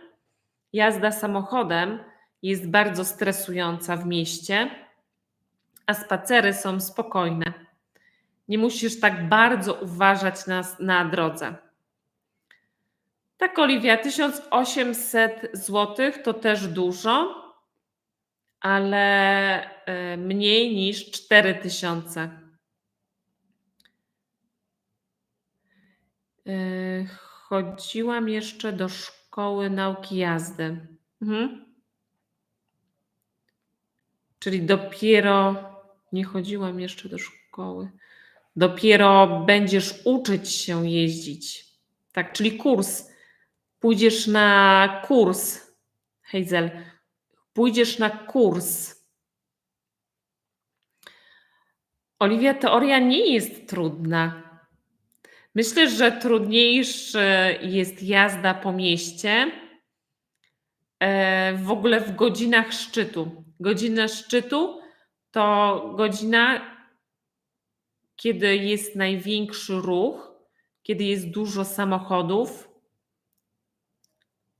Jazda 0.72 1.12
samochodem 1.12 2.04
jest 2.42 2.70
bardzo 2.70 3.04
stresująca 3.04 3.96
w 3.96 4.06
mieście, 4.06 4.70
a 5.86 5.94
spacery 5.94 6.54
są 6.54 6.80
spokojne. 6.80 7.52
Nie 8.48 8.58
musisz 8.58 9.00
tak 9.00 9.28
bardzo 9.28 9.74
uważać 9.74 10.46
na, 10.46 10.62
na 10.80 11.04
drodze. 11.04 11.54
Tak, 13.36 13.58
Oliwia, 13.58 13.96
1800 13.96 15.50
zł 15.52 16.12
to 16.24 16.34
też 16.34 16.66
dużo, 16.68 17.42
ale 18.60 19.84
e, 19.86 20.16
mniej 20.16 20.74
niż 20.74 21.10
4000. 21.10 22.30
E, 26.46 26.52
Chodziłam 27.52 28.28
jeszcze 28.28 28.72
do 28.72 28.88
szkoły 28.88 29.70
nauki 29.70 30.16
jazdy. 30.16 30.86
Mhm. 31.22 31.64
Czyli 34.38 34.62
dopiero 34.62 35.71
nie 36.12 36.24
chodziłam 36.24 36.80
jeszcze 36.80 37.08
do 37.08 37.18
szkoły. 37.18 37.90
Dopiero 38.56 39.42
będziesz 39.46 39.94
uczyć 40.04 40.48
się 40.52 40.88
jeździć. 40.88 41.64
Tak, 42.12 42.32
czyli 42.32 42.56
kurs. 42.56 43.10
Pójdziesz 43.80 44.26
na 44.26 45.02
kurs, 45.06 45.60
Hazel. 46.22 46.70
Pójdziesz 47.52 47.98
na 47.98 48.10
kurs. 48.10 49.02
Oliwia, 52.18 52.54
teoria 52.54 52.98
nie 52.98 53.32
jest 53.34 53.68
trudna. 53.68 54.42
Myślę, 55.54 55.90
że 55.90 56.12
trudniejsza 56.12 57.50
jest 57.50 58.02
jazda 58.02 58.54
po 58.54 58.72
mieście. 58.72 59.52
e, 61.00 61.54
W 61.54 61.70
ogóle 61.70 62.00
w 62.00 62.16
godzinach 62.16 62.72
szczytu. 62.72 63.44
Godzina 63.60 64.08
szczytu 64.08 64.81
to 65.32 65.94
godzina, 65.96 66.60
kiedy 68.16 68.56
jest 68.56 68.96
największy 68.96 69.74
ruch, 69.74 70.32
kiedy 70.82 71.04
jest 71.04 71.30
dużo 71.30 71.64
samochodów. 71.64 72.68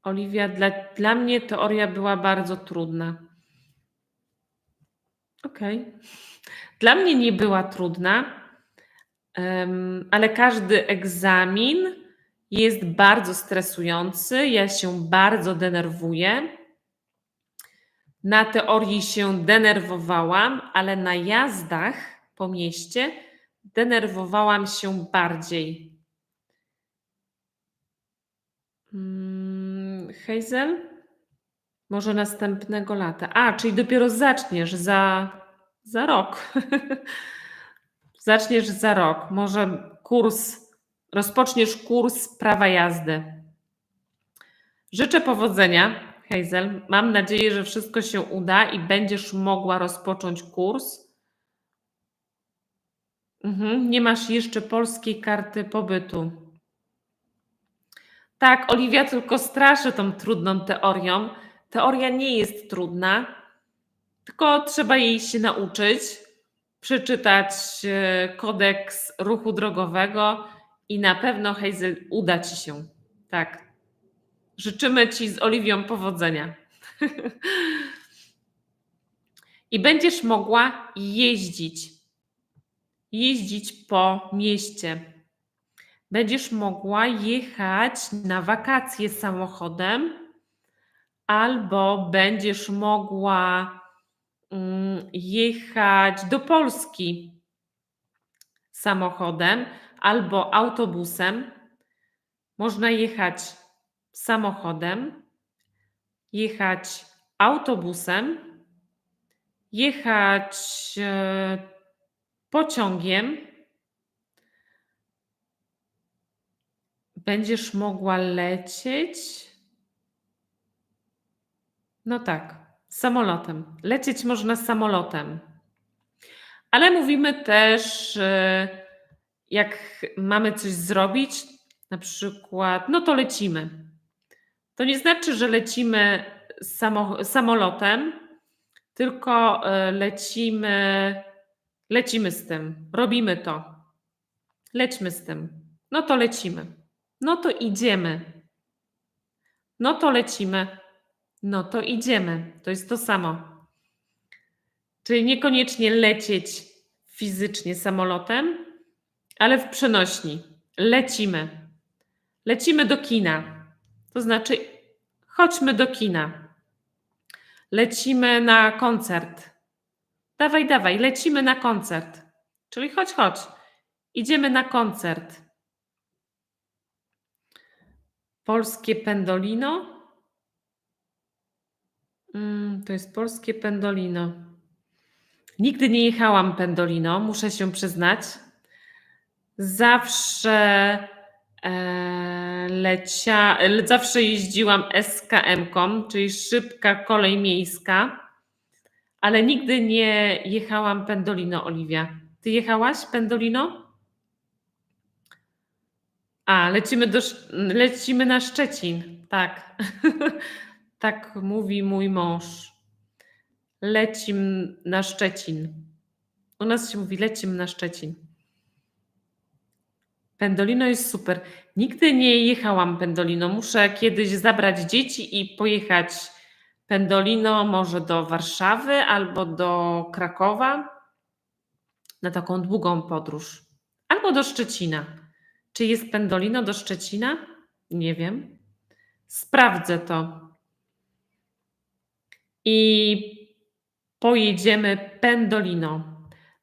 Oliwia, 0.03 0.49
dla, 0.49 0.71
dla 0.97 1.15
mnie 1.15 1.41
teoria 1.41 1.89
była 1.89 2.17
bardzo 2.17 2.57
trudna. 2.57 3.27
Okej. 5.43 5.81
Okay. 5.81 6.01
Dla 6.79 6.95
mnie 6.95 7.15
nie 7.15 7.33
była 7.33 7.63
trudna, 7.63 8.41
um, 9.39 10.09
ale 10.11 10.29
każdy 10.29 10.87
egzamin 10.87 11.95
jest 12.51 12.85
bardzo 12.85 13.35
stresujący. 13.35 14.47
Ja 14.47 14.69
się 14.69 15.09
bardzo 15.09 15.55
denerwuję. 15.55 16.62
Na 18.25 18.45
teorii 18.45 19.03
się 19.03 19.45
denerwowałam, 19.45 20.71
ale 20.73 20.97
na 20.97 21.15
jazdach 21.15 21.95
po 22.37 22.49
mieście 22.49 23.13
denerwowałam 23.65 24.67
się 24.67 25.07
bardziej. 25.13 25.93
Hmm, 28.91 30.09
Hazel? 30.27 30.89
Może 31.91 32.15
następnego 32.15 32.95
lata. 32.95 33.29
A, 33.35 33.53
czyli 33.53 33.75
dopiero 33.75 34.11
zaczniesz 34.11 34.75
za, 34.75 35.31
za 35.83 36.07
rok. 36.07 36.53
zaczniesz 38.29 38.67
za 38.67 38.95
rok. 38.95 39.31
Może 39.31 39.91
kurs, 40.03 40.61
rozpoczniesz 41.13 41.77
kurs 41.77 42.29
prawa 42.29 42.69
jazdy. 42.69 43.25
Życzę 44.93 45.21
powodzenia, 45.21 46.12
Hazel. 46.33 46.83
Mam 46.89 47.13
nadzieję, 47.13 47.51
że 47.51 47.65
wszystko 47.65 48.03
się 48.03 48.21
uda 48.21 48.71
i 48.71 48.79
będziesz 48.79 49.33
mogła 49.33 49.79
rozpocząć 49.79 50.43
kurs. 50.43 51.09
Mhm, 53.45 53.91
nie 53.91 54.01
masz 54.01 54.31
jeszcze 54.31 54.61
polskiej 54.61 55.21
karty 55.21 55.65
pobytu. 55.65 56.33
Tak, 58.39 58.73
Oliwia 58.73 59.05
tylko 59.05 59.39
straszy 59.39 59.93
tą 59.93 60.13
trudną 60.13 60.61
teorią. 60.61 61.29
Teoria 61.71 62.09
nie 62.09 62.39
jest 62.39 62.71
trudna, 62.71 63.27
tylko 64.25 64.61
trzeba 64.61 64.97
jej 64.97 65.21
się 65.21 65.39
nauczyć, 65.39 66.03
przeczytać 66.81 67.55
e, 67.85 68.29
kodeks 68.37 69.13
ruchu 69.19 69.53
drogowego 69.53 70.49
i 70.89 70.99
na 70.99 71.15
pewno 71.15 71.55
Hazel 71.55 71.97
uda 72.11 72.39
ci 72.39 72.57
się. 72.57 72.85
Tak. 73.29 73.72
Życzymy 74.57 75.09
ci 75.09 75.29
z 75.29 75.43
Oliwią 75.43 75.85
powodzenia. 75.85 76.55
I 79.71 79.81
będziesz 79.81 80.23
mogła 80.23 80.93
jeździć. 80.97 81.91
Jeździć 83.13 83.73
po 83.73 84.31
mieście. 84.33 85.13
Będziesz 86.11 86.53
mogła 86.53 87.07
jechać 87.07 87.95
na 88.25 88.43
wakacje 88.43 89.09
samochodem 89.09 90.29
albo 91.27 92.09
będziesz 92.11 92.69
mogła 92.69 93.81
mm, 94.51 95.11
jechać 95.13 96.25
do 96.25 96.41
Polski 96.41 97.33
samochodem 98.71 99.67
albo 100.01 100.55
autobusem. 100.55 101.51
Można 102.59 102.91
jechać 102.91 103.62
samochodem, 104.13 105.23
jechać 106.33 107.07
autobusem, 107.39 108.39
jechać 109.73 110.59
e, 110.99 111.59
pociągiem. 112.51 113.37
Będziesz 117.17 117.75
mogła 117.75 118.17
lecieć 118.17 119.53
no 122.07 122.19
tak, 122.19 122.57
samolotem. 122.89 123.77
Lecieć 123.83 124.25
można 124.25 124.57
samolotem. 124.57 125.41
Ale 126.71 126.91
mówimy 126.91 127.45
też, 127.45 128.19
jak 129.51 129.79
mamy 130.17 130.53
coś 130.53 130.73
zrobić, 130.73 131.45
na 131.91 131.99
przykład, 131.99 132.89
no 132.89 133.01
to 133.01 133.15
lecimy. 133.15 133.92
To 134.75 134.85
nie 134.85 134.99
znaczy, 134.99 135.35
że 135.35 135.49
lecimy 135.49 136.25
samo, 136.63 137.25
samolotem, 137.25 138.13
tylko 138.95 139.67
e, 139.67 139.93
lecimy, 139.93 141.15
lecimy 141.91 142.31
z 142.31 142.47
tym, 142.47 142.91
robimy 142.93 143.37
to. 143.37 143.65
Lećmy 144.75 145.11
z 145.11 145.25
tym. 145.25 145.49
No 145.91 146.03
to 146.03 146.17
lecimy. 146.17 146.67
No 147.21 147.37
to 147.37 147.51
idziemy. 147.51 148.21
No 149.81 149.95
to 149.95 150.11
lecimy. 150.11 150.67
No 151.43 151.65
to 151.65 151.81
idziemy. 151.81 152.61
To 152.63 152.71
jest 152.71 152.89
to 152.89 152.99
samo. 152.99 153.43
Czyli 155.03 155.25
niekoniecznie 155.25 155.95
lecieć 155.95 156.63
fizycznie 157.11 157.75
samolotem, 157.75 158.67
ale 159.39 159.59
w 159.59 159.69
przenośni. 159.69 160.43
Lecimy. 160.79 161.69
Lecimy 162.47 162.85
do 162.85 162.99
kina. 162.99 163.62
To 164.15 164.21
znaczy, 164.21 164.57
chodźmy 165.27 165.75
do 165.75 165.87
kina. 165.87 166.49
Lecimy 167.71 168.41
na 168.41 168.73
koncert. 168.73 169.51
Dawaj, 170.39 170.67
dawaj, 170.67 170.99
lecimy 170.99 171.43
na 171.43 171.55
koncert. 171.55 172.23
Czyli 172.71 172.91
chodź, 172.91 173.13
chodź. 173.13 173.41
Idziemy 174.15 174.51
na 174.51 174.65
koncert. 174.65 175.43
Polskie 178.45 178.97
pendolino 178.97 179.93
Mm, 182.35 182.83
to 182.85 182.93
jest 182.93 183.15
polskie 183.15 183.55
pendolino. 183.55 184.33
Nigdy 185.59 185.89
nie 185.89 186.05
jechałam 186.05 186.57
pendolino, 186.57 187.21
muszę 187.21 187.51
się 187.51 187.73
przyznać. 187.73 188.21
Zawsze 189.59 191.09
lecia, 192.69 193.59
zawsze 193.85 194.23
jeździłam 194.23 194.85
SKM-ką, 195.03 196.09
czyli 196.09 196.31
szybka 196.31 196.95
kolej 196.95 197.39
miejska, 197.39 198.29
ale 199.21 199.43
nigdy 199.43 199.81
nie 199.81 200.43
jechałam 200.45 201.07
pendolino, 201.07 201.65
Oliwia. 201.65 202.19
Ty 202.41 202.51
jechałaś 202.51 202.97
pendolino? 203.13 203.93
A, 206.47 206.69
lecimy, 206.69 207.07
do, 207.07 207.19
lecimy 207.53 208.27
na 208.27 208.41
Szczecin, 208.41 209.27
tak. 209.29 209.61
Tak 210.99 211.37
mówi 211.43 211.83
mój 211.83 212.09
mąż. 212.11 212.73
Lecim 213.81 214.69
na 214.85 215.03
Szczecin. 215.03 215.75
U 216.61 216.65
nas 216.65 216.91
się 216.91 216.99
mówi 216.99 217.17
lecim 217.17 217.57
na 217.57 217.67
Szczecin. 217.67 218.15
Pendolino 220.43 220.87
jest 220.87 221.11
super. 221.11 221.41
Nigdy 221.77 222.15
nie 222.15 222.37
jechałam 222.37 222.99
Pendolino. 222.99 223.49
Muszę 223.49 223.91
kiedyś 223.91 224.29
zabrać 224.29 224.91
dzieci 224.91 225.41
i 225.41 225.57
pojechać 225.57 226.13
Pendolino 226.87 227.65
może 227.65 228.01
do 228.01 228.27
Warszawy 228.27 228.95
albo 228.95 229.47
do 229.47 230.05
Krakowa 230.13 230.89
na 232.23 232.31
taką 232.31 232.63
długą 232.63 233.03
podróż. 233.03 233.63
Albo 234.09 234.33
do 234.33 234.43
Szczecina. 234.43 235.07
Czy 235.73 235.85
jest 235.85 236.13
Pendolino 236.13 236.63
do 236.63 236.73
Szczecina? 236.73 237.47
Nie 237.91 238.15
wiem. 238.15 238.59
Sprawdzę 239.27 239.99
to 239.99 240.41
i 242.65 243.49
pojedziemy 244.19 245.11
pendolino. 245.21 246.05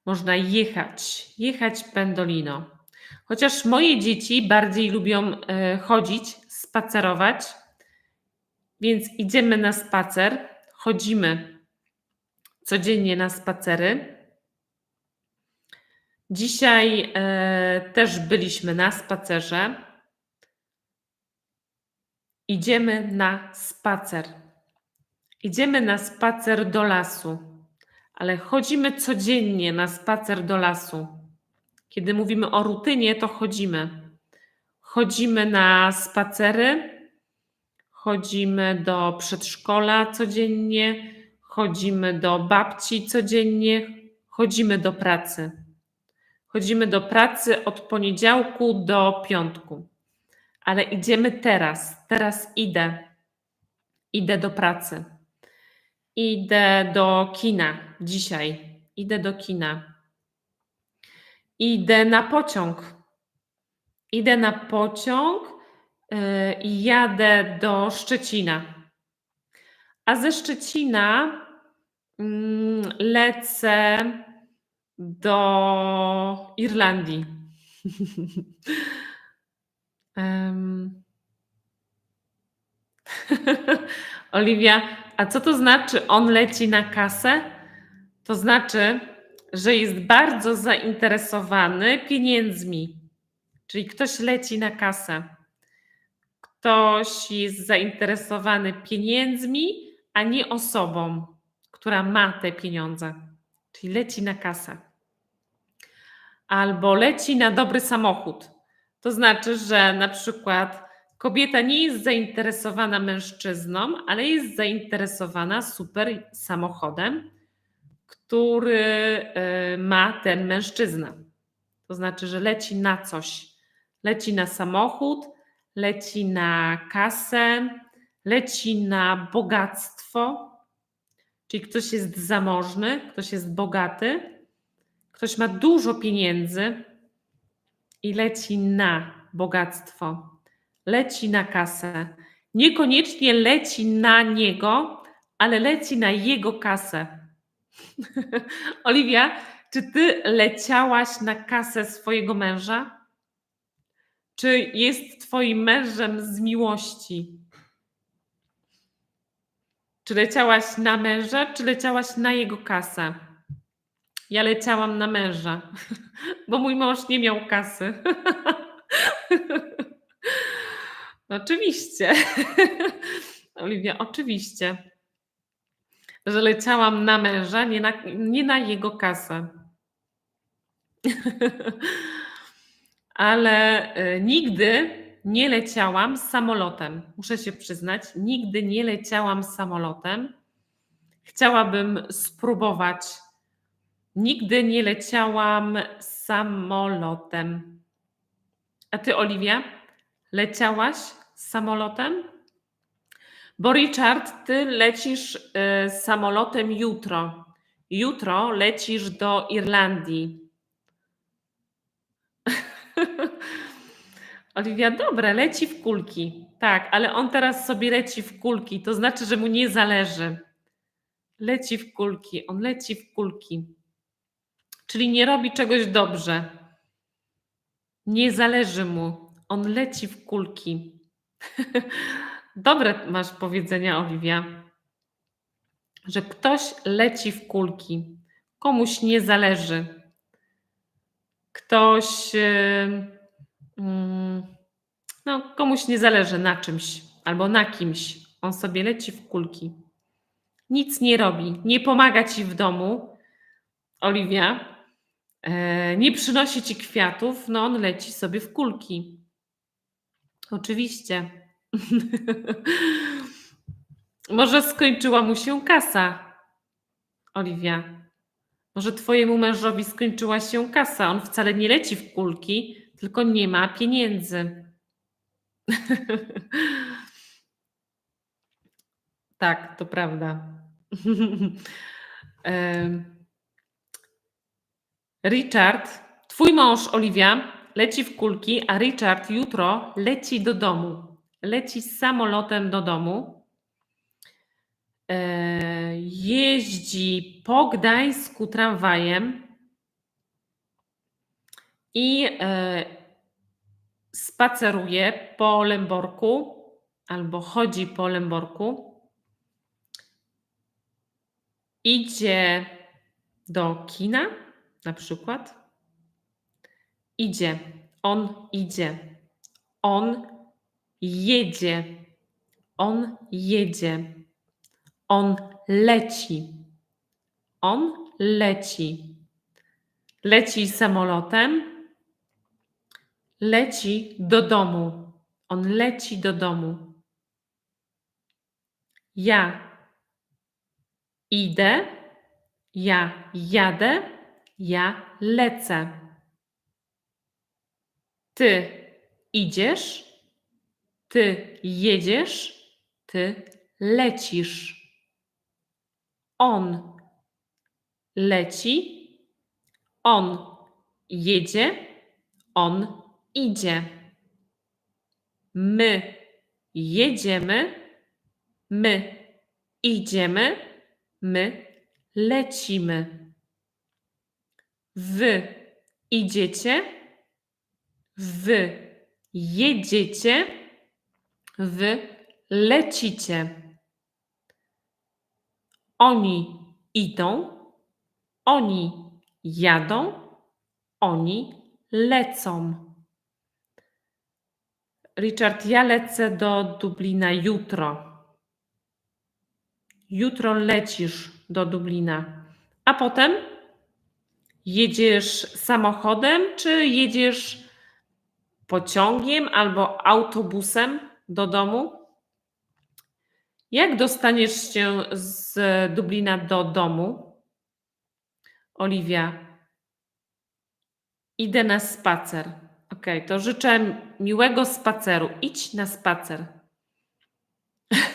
Można 0.06 0.36
jechać, 0.36 1.30
jechać 1.38 1.84
pendolino. 1.84 2.79
Chociaż 3.30 3.66
moje 3.66 4.00
dzieci 4.00 4.48
bardziej 4.48 4.90
lubią 4.90 5.42
e, 5.42 5.78
chodzić, 5.78 6.38
spacerować, 6.48 7.46
więc 8.82 9.14
idziemy 9.18 9.58
na 9.58 9.74
spacer, 9.74 10.50
chodzimy 10.74 11.60
codziennie 12.66 13.16
na 13.16 13.30
spacery. 13.30 14.18
Dzisiaj 16.30 17.12
e, 17.16 17.92
też 17.94 18.20
byliśmy 18.20 18.76
na 18.76 18.92
spacerze. 18.92 19.76
Idziemy 22.48 23.08
na 23.12 23.54
spacer. 23.54 24.26
Idziemy 25.44 25.82
na 25.82 25.98
spacer 25.98 26.70
do 26.72 26.84
lasu, 26.84 27.38
ale 28.14 28.38
chodzimy 28.38 28.92
codziennie 28.98 29.74
na 29.74 29.88
spacer 29.88 30.44
do 30.46 30.58
lasu. 30.58 31.19
Kiedy 31.90 32.14
mówimy 32.14 32.52
o 32.52 32.64
rutynie, 32.64 33.16
to 33.16 33.28
chodzimy. 33.28 34.10
Chodzimy 34.80 35.46
na 35.46 35.92
spacery, 35.92 36.90
chodzimy 37.90 38.82
do 38.86 39.16
przedszkola 39.20 40.06
codziennie, 40.06 41.14
chodzimy 41.42 42.20
do 42.20 42.40
babci 42.40 43.08
codziennie, 43.08 43.88
chodzimy 44.28 44.78
do 44.78 44.94
pracy. 44.94 45.52
Chodzimy 46.48 46.88
do 46.88 47.02
pracy 47.02 47.66
od 47.66 47.82
poniedziałku 47.82 48.74
do 48.86 49.24
piątku. 49.28 49.88
Ale 50.62 50.84
idziemy 50.84 51.32
teraz, 51.32 52.08
teraz 52.08 52.52
idę 52.56 53.10
Idę 54.14 54.38
do 54.38 54.50
pracy. 54.50 55.04
Idę 56.16 56.92
do 56.94 57.34
kina 57.36 57.78
dzisiaj. 58.02 58.80
Idę 58.96 59.20
do 59.20 59.34
kina. 59.34 59.89
Idę 61.60 62.06
na 62.06 62.24
pociąg. 62.24 62.96
Idę 64.12 64.38
na 64.38 64.52
pociąg 64.52 65.54
yy, 66.12 66.18
i 66.64 66.84
jadę 66.84 67.58
do 67.62 67.92
Szczecina. 67.92 68.62
A 70.06 70.16
ze 70.16 70.32
Szczecina 70.32 71.32
mm, 72.20 72.92
lecę 73.00 73.98
do 74.98 76.54
Irlandii. 76.58 77.26
Em. 80.16 81.04
Oliwia, 84.32 84.82
a 85.18 85.26
co 85.26 85.42
to 85.42 85.54
znaczy 85.58 86.08
on 86.08 86.32
leci 86.32 86.68
na 86.68 86.84
kasę? 86.84 87.42
To 88.24 88.36
znaczy, 88.36 89.00
że 89.54 89.76
jest 89.76 90.00
bardzo 90.00 90.56
zainteresowany 90.56 92.00
pieniędzmi. 92.00 93.00
Czyli 93.68 93.86
ktoś 93.86 94.20
leci 94.20 94.60
na 94.60 94.72
kasę. 94.72 95.24
Ktoś 96.42 97.32
jest 97.32 97.68
zainteresowany 97.68 98.74
pieniędzmi, 98.74 99.90
a 100.14 100.24
nie 100.24 100.50
osobą, 100.50 101.28
która 101.72 102.04
ma 102.04 102.34
te 102.34 102.52
pieniądze. 102.52 103.14
Czyli 103.72 103.94
leci 103.94 104.22
na 104.22 104.34
kasę. 104.34 104.78
Albo 106.48 106.94
leci 106.94 107.36
na 107.36 107.52
dobry 107.52 107.80
samochód. 107.80 108.50
To 109.02 109.12
znaczy, 109.12 109.58
że 109.58 109.94
na 109.94 110.10
przykład 110.10 110.84
kobieta 111.18 111.62
nie 111.62 111.84
jest 111.84 112.04
zainteresowana 112.04 113.00
mężczyzną, 113.00 114.06
ale 114.08 114.24
jest 114.24 114.56
zainteresowana 114.56 115.62
super 115.62 116.30
samochodem, 116.34 117.32
który 118.30 119.26
y, 119.74 119.78
ma 119.78 120.22
ten 120.24 120.48
mężczyzna. 120.48 121.14
To 121.88 121.96
znaczy, 121.96 122.28
że 122.28 122.40
leci 122.40 122.76
na 122.76 122.98
coś. 122.98 123.48
Leci 124.04 124.34
na 124.34 124.48
samochód, 124.48 125.26
leci 125.76 126.26
na 126.26 126.78
kasę, 126.92 127.70
leci 128.26 128.82
na 128.82 129.30
bogactwo. 129.34 130.52
Czyli 131.48 131.64
ktoś 131.64 131.94
jest 131.94 132.18
zamożny, 132.18 133.02
ktoś 133.12 133.32
jest 133.32 133.56
bogaty, 133.56 134.40
ktoś 135.12 135.38
ma 135.38 135.48
dużo 135.48 135.96
pieniędzy 135.96 136.84
i 138.04 138.14
leci 138.14 138.58
na 138.58 139.12
bogactwo, 139.34 140.30
leci 140.86 141.30
na 141.30 141.44
kasę. 141.44 142.08
Niekoniecznie 142.54 143.34
leci 143.34 143.86
na 143.86 144.22
niego, 144.22 145.04
ale 145.38 145.60
leci 145.60 145.98
na 145.98 146.12
jego 146.12 146.54
kasę. 146.54 147.19
Oliwia, 148.84 149.42
czy 149.74 149.92
ty 149.92 150.22
leciałaś 150.26 151.22
na 151.22 151.36
kasę 151.36 151.86
swojego 151.86 152.34
męża? 152.34 153.00
Czy 154.36 154.60
jest 154.74 155.22
twoim 155.22 155.64
mężem 155.64 156.22
z 156.22 156.40
miłości? 156.40 157.40
Czy 160.04 160.16
leciałaś 160.16 160.78
na 160.78 160.98
męża, 160.98 161.54
czy 161.54 161.64
leciałaś 161.64 162.18
na 162.18 162.34
jego 162.34 162.58
kasę? 162.58 163.14
Ja 164.30 164.44
leciałam 164.44 164.98
na 164.98 165.08
męża, 165.08 165.62
bo 166.48 166.58
mój 166.58 166.76
mąż 166.76 167.10
nie 167.10 167.20
miał 167.20 167.48
kasy. 167.48 167.94
Oczywiście. 171.30 172.14
Oliwia, 173.56 173.98
oczywiście, 173.98 174.89
że 176.32 176.42
leciałam 176.42 177.06
na 177.06 177.18
męża, 177.18 177.64
nie 177.64 177.82
na, 177.82 177.94
nie 178.16 178.44
na 178.44 178.58
jego 178.58 178.92
kasę. 178.92 179.48
Ale 183.16 183.96
y, 184.16 184.22
nigdy 184.22 184.90
nie 185.26 185.50
leciałam 185.50 186.18
samolotem. 186.18 187.02
Muszę 187.18 187.38
się 187.38 187.52
przyznać, 187.52 188.04
nigdy 188.16 188.64
nie 188.64 188.84
leciałam 188.84 189.44
samolotem. 189.44 190.34
Chciałabym 191.24 192.04
spróbować. 192.10 193.02
Nigdy 194.16 194.64
nie 194.64 194.84
leciałam 194.84 195.78
samolotem. 196.00 197.80
A 198.92 198.98
ty, 198.98 199.18
Oliwia, 199.18 199.64
leciałaś 200.32 200.96
samolotem? 201.36 202.24
Bo 203.60 203.74
Richard, 203.74 204.46
ty 204.46 204.66
lecisz 204.66 205.36
y, 205.36 205.90
samolotem 205.90 206.72
jutro. 206.72 207.46
Jutro 207.90 208.52
lecisz 208.52 209.10
do 209.10 209.48
Irlandii. 209.50 210.50
Oliwia, 214.56 214.92
dobra, 214.92 215.34
leci 215.34 215.68
w 215.68 215.82
kulki. 215.82 216.46
Tak, 216.60 216.90
ale 216.92 217.14
on 217.14 217.30
teraz 217.30 217.68
sobie 217.68 217.92
leci 217.92 218.22
w 218.22 218.40
kulki. 218.40 218.82
To 218.82 218.94
znaczy, 218.94 219.26
że 219.26 219.38
mu 219.38 219.48
nie 219.48 219.70
zależy. 219.70 220.38
Leci 221.40 221.78
w 221.78 221.94
kulki, 221.94 222.48
on 222.48 222.60
leci 222.60 222.96
w 222.96 223.14
kulki. 223.14 223.66
Czyli 224.86 225.10
nie 225.10 225.26
robi 225.26 225.52
czegoś 225.52 225.88
dobrze. 225.88 226.50
Nie 228.06 228.32
zależy 228.32 228.86
mu. 228.86 229.34
On 229.50 229.74
leci 229.74 230.08
w 230.08 230.26
kulki. 230.26 231.00
Dobre 232.56 233.06
masz 233.08 233.30
powiedzenia, 233.30 234.00
Oliwia. 234.00 234.46
Że 236.08 236.22
ktoś 236.22 236.62
leci 236.86 237.32
w 237.32 237.48
kulki. 237.48 238.18
Komuś 238.60 239.02
nie 239.02 239.22
zależy. 239.22 239.86
Ktoś. 241.52 242.34
Yy, 242.34 243.08
no, 245.26 245.56
komuś 245.56 245.88
nie 245.88 246.00
zależy 246.00 246.40
na 246.40 246.56
czymś 246.56 247.02
albo 247.26 247.48
na 247.48 247.66
kimś. 247.66 248.18
On 248.42 248.54
sobie 248.54 248.84
leci 248.84 249.12
w 249.12 249.28
kulki. 249.28 249.72
Nic 250.70 251.02
nie 251.02 251.18
robi. 251.18 251.62
Nie 251.66 251.80
pomaga 251.80 252.24
ci 252.24 252.44
w 252.44 252.56
domu. 252.56 253.18
Oliwia. 254.02 254.76
E, 255.42 255.98
nie 255.98 256.12
przynosi 256.12 256.62
ci 256.62 256.76
kwiatów. 256.76 257.48
No, 257.48 257.66
on 257.66 257.82
leci 257.82 258.12
sobie 258.12 258.40
w 258.40 258.54
kulki. 258.54 259.20
Oczywiście. 260.52 261.39
Może 264.30 264.62
skończyła 264.62 265.22
mu 265.22 265.36
się 265.36 265.62
kasa. 265.62 266.36
Oliwia. 267.34 267.84
Może 268.76 268.92
twojemu 268.92 269.38
mężowi 269.38 269.84
skończyła 269.84 270.40
się 270.40 270.72
kasa. 270.72 271.10
On 271.10 271.22
wcale 271.22 271.54
nie 271.54 271.68
leci 271.68 271.96
w 271.96 272.14
kulki, 272.14 272.76
tylko 272.98 273.24
nie 273.24 273.48
ma 273.48 273.68
pieniędzy. 273.68 274.66
tak, 279.38 279.78
to 279.78 279.86
prawda. 279.86 280.48
Richard, 285.26 286.02
twój 286.28 286.54
mąż 286.54 286.88
Oliwia 286.88 287.60
leci 287.76 288.04
w 288.04 288.16
kulki, 288.16 288.64
a 288.68 288.78
Richard 288.78 289.30
jutro 289.30 289.94
leci 289.96 290.42
do 290.42 290.54
domu. 290.54 291.09
Leci 291.42 291.82
samolotem 291.82 292.70
do 292.70 292.82
domu. 292.82 293.44
E, 295.08 296.00
jeździ 296.00 297.42
po 297.46 297.70
Gdańsku 297.70 298.48
tramwajem 298.48 299.48
i 301.94 302.26
e, 302.40 302.86
spaceruje 304.12 305.36
po 305.38 305.64
Lęborku 305.64 306.56
albo 307.08 307.42
chodzi 307.42 307.88
po 307.88 308.08
Lęborku. 308.08 309.02
Idzie 311.84 312.66
do 313.48 313.86
kina 313.88 314.26
na 314.86 314.94
przykład. 314.94 315.56
Idzie, 317.18 317.60
on 318.04 318.48
idzie, 318.52 318.98
on 319.82 320.28
jedzie, 321.02 322.06
on 322.78 323.18
jedzie, 323.32 324.14
on 325.08 325.36
leci, 325.68 326.54
on 327.62 327.94
leci. 328.20 329.16
Leci 330.24 330.68
samolotem, 330.68 331.64
leci 333.42 334.16
do 334.20 334.42
domu. 334.42 335.14
On 335.50 335.62
leci 335.62 336.18
do 336.18 336.34
domu. 336.34 336.94
Ja 339.16 339.70
idę, 341.32 341.88
ja 342.76 343.32
jadę, 343.34 344.10
ja 344.60 345.16
lecę. 345.22 345.92
Ty 348.34 348.72
idziesz, 349.34 350.09
ty 351.10 351.60
jedziesz, 351.64 352.34
ty 353.06 353.44
lecisz. 353.80 354.80
On 356.38 356.98
leci. 358.16 359.00
On 360.04 360.56
jedzie. 361.10 361.88
On 362.56 363.02
idzie. 363.34 363.84
My 365.54 366.16
jedziemy. 366.74 367.76
My 368.70 369.16
idziemy. 369.84 370.56
My 371.22 371.66
lecimy. 372.16 373.34
Wy 374.96 375.56
idziecie. 376.12 376.84
Wy 378.18 378.90
jedziecie. 379.34 380.59
Wy 381.60 382.08
lecicie. 382.50 383.62
Oni 385.98 386.66
idą. 386.94 387.58
Oni 388.46 388.92
jadą. 389.44 390.14
Oni 391.00 391.54
lecą. 391.92 392.74
Richard, 395.20 395.66
ja 395.66 395.84
lecę 395.84 396.32
do 396.32 396.78
Dublina 396.82 397.32
jutro. 397.32 398.06
Jutro 400.10 400.54
lecisz 400.54 401.32
do 401.50 401.66
Dublina. 401.66 402.46
A 402.86 402.94
potem 402.94 403.32
jedziesz 404.66 405.42
samochodem, 405.42 406.42
czy 406.56 406.86
jedziesz 406.86 407.70
pociągiem 408.68 409.48
albo 409.48 410.08
autobusem 410.08 411.09
do 411.30 411.48
domu? 411.48 412.00
Jak 413.72 413.96
dostaniesz 413.96 414.74
się 414.74 415.04
z 415.12 415.56
Dublina 415.96 416.38
do 416.38 416.64
domu? 416.64 417.36
Oliwia. 418.74 419.48
Idę 421.38 421.64
na 421.64 421.80
spacer. 421.80 422.52
Ok, 422.94 423.06
to 423.28 423.40
życzę 423.40 424.02
miłego 424.20 424.66
spaceru. 424.66 425.30
Idź 425.42 425.74
na 425.74 425.86
spacer. 425.86 426.46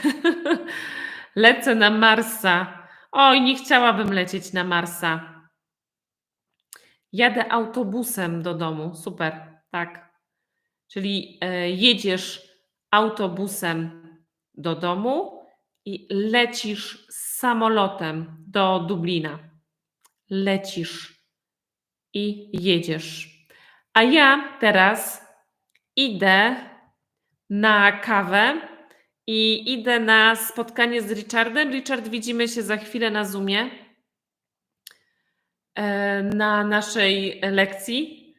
Lecę 1.36 1.74
na 1.74 1.90
Marsa. 1.90 2.88
Oj, 3.12 3.40
nie 3.40 3.56
chciałabym 3.56 4.12
lecieć 4.12 4.52
na 4.52 4.64
Marsa. 4.64 5.34
Jadę 7.12 7.52
autobusem 7.52 8.42
do 8.42 8.54
domu. 8.54 8.94
Super, 8.94 9.60
tak. 9.70 10.14
Czyli 10.88 11.38
e, 11.40 11.70
jedziesz 11.70 12.53
autobusem 12.94 13.78
do 14.54 14.74
domu 14.74 15.14
i 15.84 16.06
lecisz 16.10 17.06
samolotem 17.10 18.36
do 18.48 18.78
Dublina. 18.88 19.38
Lecisz 20.30 21.24
i 22.12 22.50
jedziesz. 22.52 23.34
A 23.94 24.02
ja 24.02 24.58
teraz 24.60 25.22
idę 25.96 26.56
na 27.50 27.92
kawę 27.92 28.60
i 29.26 29.72
idę 29.72 30.00
na 30.00 30.36
spotkanie 30.36 31.02
z 31.02 31.10
Richardem. 31.10 31.70
Richard, 31.70 32.08
widzimy 32.08 32.48
się 32.48 32.62
za 32.62 32.76
chwilę 32.76 33.10
na 33.10 33.24
Zoomie 33.24 33.70
e, 35.74 36.22
na 36.22 36.64
naszej 36.64 37.40
lekcji. 37.42 38.34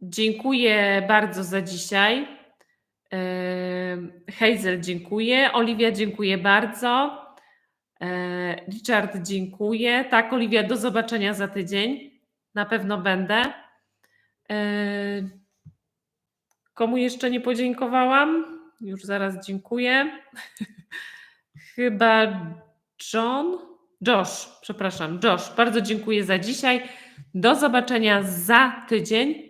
Dziękuję 0.00 1.04
bardzo 1.08 1.44
za 1.44 1.62
dzisiaj. 1.62 2.41
Hazel, 4.38 4.80
dziękuję. 4.80 5.52
Oliwia, 5.52 5.92
dziękuję 5.92 6.38
bardzo. 6.38 7.22
Richard, 8.72 9.16
dziękuję. 9.22 10.04
Tak, 10.04 10.32
Oliwia, 10.32 10.62
do 10.62 10.76
zobaczenia 10.76 11.34
za 11.34 11.48
tydzień. 11.48 12.20
Na 12.54 12.66
pewno 12.66 12.98
będę. 12.98 13.52
Komu 16.74 16.96
jeszcze 16.96 17.30
nie 17.30 17.40
podziękowałam? 17.40 18.58
Już 18.80 19.02
zaraz 19.02 19.46
dziękuję. 19.46 20.18
Chyba 21.74 22.26
John. 23.14 23.58
Josh, 24.06 24.48
przepraszam, 24.60 25.20
Josh, 25.24 25.56
bardzo 25.56 25.80
dziękuję 25.80 26.24
za 26.24 26.38
dzisiaj. 26.38 26.82
Do 27.34 27.54
zobaczenia 27.54 28.22
za 28.22 28.84
tydzień 28.88 29.48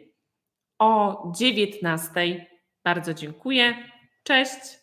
o 0.79 1.23
19. 1.37 2.52
Bardzo 2.85 3.15
dziękuję. 3.15 3.75
Cześć. 4.23 4.82